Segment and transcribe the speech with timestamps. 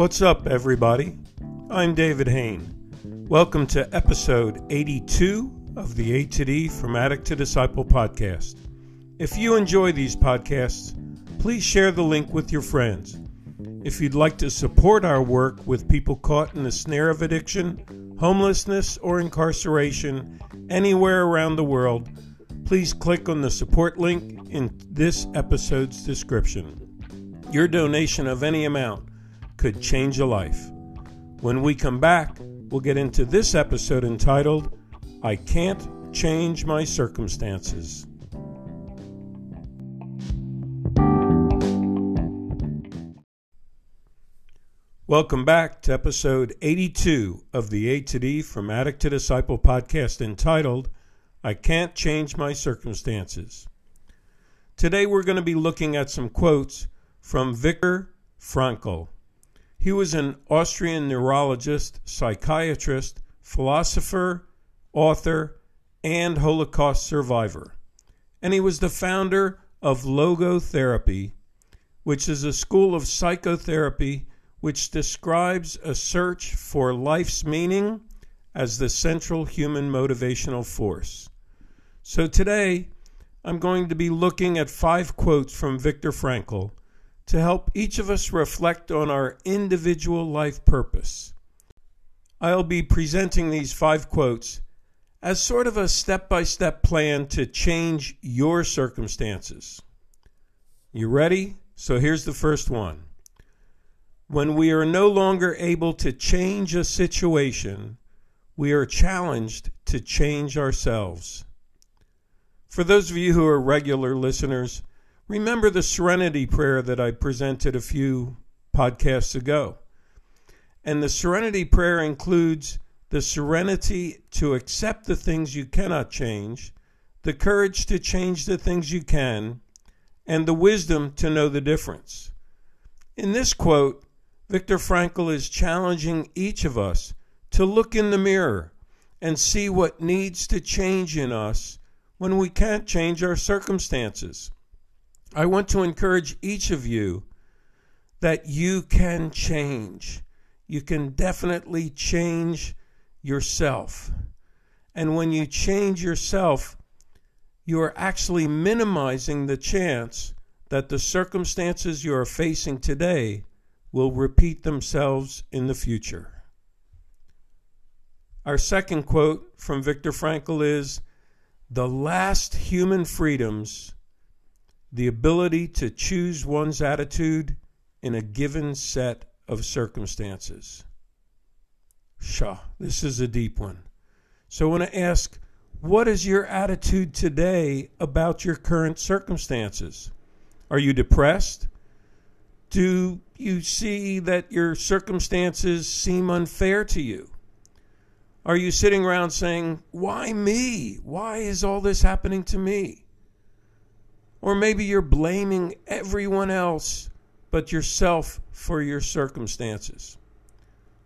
[0.00, 1.18] What's up, everybody?
[1.68, 3.26] I'm David Hain.
[3.28, 8.56] Welcome to episode 82 of the A to D From Addict to Disciple podcast.
[9.18, 10.96] If you enjoy these podcasts,
[11.38, 13.18] please share the link with your friends.
[13.84, 18.16] If you'd like to support our work with people caught in the snare of addiction,
[18.18, 20.40] homelessness, or incarceration
[20.70, 22.08] anywhere around the world,
[22.64, 27.36] please click on the support link in this episode's description.
[27.52, 29.09] Your donation of any amount
[29.60, 30.70] could change a life.
[31.42, 34.74] When we come back, we'll get into this episode entitled,
[35.22, 38.06] I Can't Change My Circumstances.
[45.06, 50.22] Welcome back to episode 82 of the A to D from Addict to Disciple podcast
[50.22, 50.88] entitled,
[51.44, 53.68] I Can't Change My Circumstances.
[54.78, 56.86] Today we're going to be looking at some quotes
[57.20, 59.08] from Viktor Frankl.
[59.82, 64.46] He was an Austrian neurologist, psychiatrist, philosopher,
[64.92, 65.58] author,
[66.04, 67.78] and Holocaust survivor.
[68.42, 71.32] And he was the founder of logotherapy,
[72.02, 74.26] which is a school of psychotherapy
[74.60, 78.02] which describes a search for life's meaning
[78.54, 81.30] as the central human motivational force.
[82.02, 82.88] So today,
[83.42, 86.72] I'm going to be looking at five quotes from Viktor Frankl
[87.30, 91.32] to help each of us reflect on our individual life purpose.
[92.40, 94.62] I'll be presenting these five quotes
[95.22, 99.80] as sort of a step by step plan to change your circumstances.
[100.92, 101.54] You ready?
[101.76, 103.04] So here's the first one.
[104.26, 107.98] When we are no longer able to change a situation,
[108.56, 111.44] we are challenged to change ourselves.
[112.66, 114.82] For those of you who are regular listeners,
[115.30, 118.38] Remember the serenity prayer that I presented a few
[118.76, 119.76] podcasts ago.
[120.84, 122.80] And the serenity prayer includes
[123.10, 126.74] the serenity to accept the things you cannot change,
[127.22, 129.60] the courage to change the things you can,
[130.26, 132.32] and the wisdom to know the difference.
[133.16, 134.02] In this quote,
[134.48, 137.14] Viktor Frankl is challenging each of us
[137.52, 138.72] to look in the mirror
[139.22, 141.78] and see what needs to change in us
[142.18, 144.50] when we can't change our circumstances.
[145.34, 147.22] I want to encourage each of you
[148.20, 150.22] that you can change.
[150.66, 152.74] You can definitely change
[153.22, 154.10] yourself.
[154.94, 156.76] And when you change yourself,
[157.64, 160.34] you are actually minimizing the chance
[160.68, 163.44] that the circumstances you are facing today
[163.92, 166.42] will repeat themselves in the future.
[168.44, 171.00] Our second quote from Viktor Frankl is
[171.70, 173.94] The last human freedoms
[174.92, 177.56] the ability to choose one's attitude
[178.02, 180.84] in a given set of circumstances.
[182.20, 183.82] Shah, this is a deep one.
[184.48, 185.38] So I want to ask
[185.80, 190.10] what is your attitude today about your current circumstances?
[190.70, 191.68] Are you depressed?
[192.68, 197.30] Do you see that your circumstances seem unfair to you?
[198.44, 200.96] Are you sitting around saying, Why me?
[201.02, 203.04] Why is all this happening to me?
[204.42, 207.10] Or maybe you're blaming everyone else
[207.50, 210.16] but yourself for your circumstances.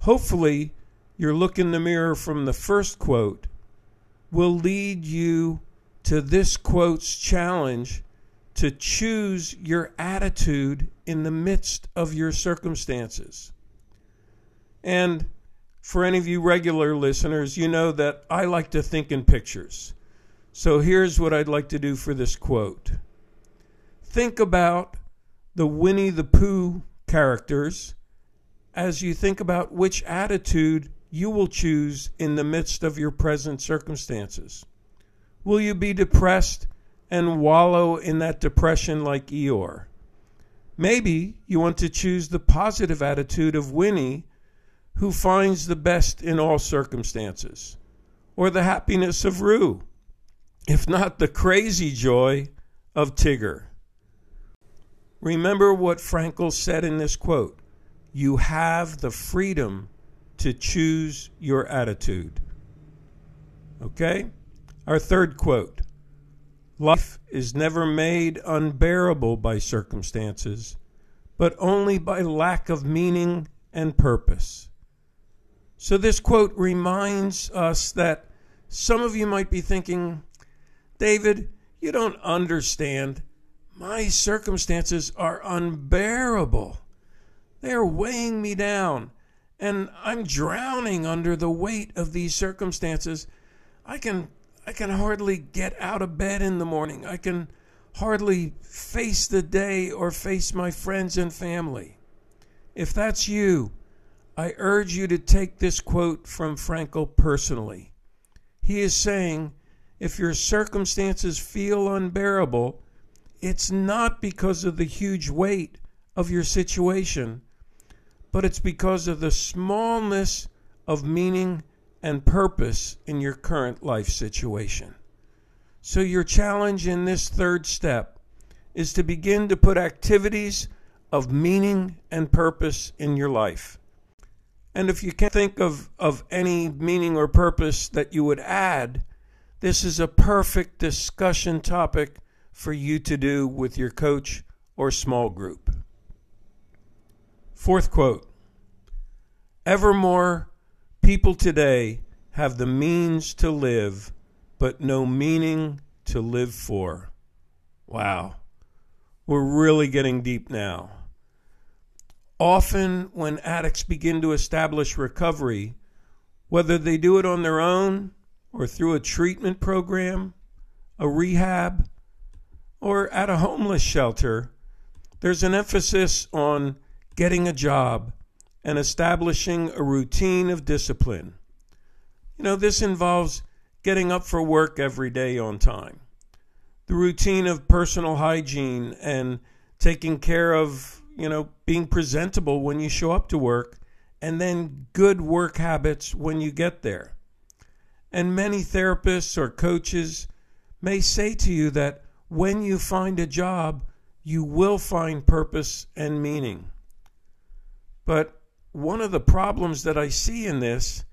[0.00, 0.72] Hopefully,
[1.16, 3.46] your look in the mirror from the first quote
[4.32, 5.60] will lead you
[6.04, 8.02] to this quote's challenge
[8.54, 13.52] to choose your attitude in the midst of your circumstances.
[14.82, 15.26] And
[15.82, 19.94] for any of you regular listeners, you know that I like to think in pictures.
[20.52, 22.92] So here's what I'd like to do for this quote
[24.10, 24.96] think about
[25.54, 27.94] the Winnie the Pooh characters
[28.74, 33.62] as you think about which attitude you will choose in the midst of your present
[33.62, 34.66] circumstances.
[35.44, 36.66] Will you be depressed
[37.08, 39.84] and wallow in that depression like Eeyore?
[40.76, 44.26] Maybe you want to choose the positive attitude of Winnie,
[44.96, 47.76] who finds the best in all circumstances,
[48.34, 49.82] or the happiness of Roo,
[50.66, 52.48] if not the crazy joy
[52.94, 53.69] of Tigger.
[55.20, 57.58] Remember what Frankl said in this quote
[58.12, 59.88] you have the freedom
[60.38, 62.40] to choose your attitude.
[63.82, 64.30] Okay?
[64.86, 65.82] Our third quote
[66.78, 70.76] Life is never made unbearable by circumstances,
[71.36, 74.70] but only by lack of meaning and purpose.
[75.76, 78.26] So, this quote reminds us that
[78.68, 80.22] some of you might be thinking,
[80.98, 81.50] David,
[81.80, 83.22] you don't understand.
[83.80, 86.82] My circumstances are unbearable.
[87.62, 89.10] They are weighing me down,
[89.58, 93.26] and I'm drowning under the weight of these circumstances.
[93.86, 94.28] I can
[94.66, 97.06] I can hardly get out of bed in the morning.
[97.06, 97.48] I can
[97.94, 101.96] hardly face the day or face my friends and family.
[102.74, 103.72] If that's you,
[104.36, 107.94] I urge you to take this quote from Frankl personally.
[108.62, 109.54] He is saying,
[109.98, 112.82] if your circumstances feel unbearable,
[113.40, 115.78] it's not because of the huge weight
[116.16, 117.42] of your situation,
[118.32, 120.48] but it's because of the smallness
[120.86, 121.62] of meaning
[122.02, 124.94] and purpose in your current life situation.
[125.82, 128.18] So, your challenge in this third step
[128.74, 130.68] is to begin to put activities
[131.12, 133.78] of meaning and purpose in your life.
[134.74, 139.04] And if you can't think of, of any meaning or purpose that you would add,
[139.60, 142.18] this is a perfect discussion topic
[142.60, 144.42] for you to do with your coach
[144.76, 145.74] or small group.
[147.54, 148.30] Fourth quote
[149.64, 150.50] Ever more
[151.00, 152.00] people today
[152.32, 154.12] have the means to live,
[154.58, 157.10] but no meaning to live for.
[157.86, 158.36] Wow.
[159.26, 160.90] We're really getting deep now.
[162.38, 165.76] Often, when addicts begin to establish recovery,
[166.50, 168.10] whether they do it on their own
[168.52, 170.34] or through a treatment program,
[170.98, 171.86] a rehab,
[172.80, 174.50] or at a homeless shelter,
[175.20, 176.76] there's an emphasis on
[177.16, 178.12] getting a job
[178.64, 181.34] and establishing a routine of discipline.
[182.38, 183.42] You know, this involves
[183.82, 186.00] getting up for work every day on time,
[186.86, 189.40] the routine of personal hygiene and
[189.78, 193.78] taking care of you know, being presentable when you show up to work,
[194.22, 197.12] and then good work habits when you get there.
[198.10, 200.28] And many therapists or coaches
[200.80, 203.84] may say to you that when you find a job,
[204.22, 206.70] you will find purpose and meaning.
[208.06, 208.40] But
[208.70, 211.04] one of the problems that I see in this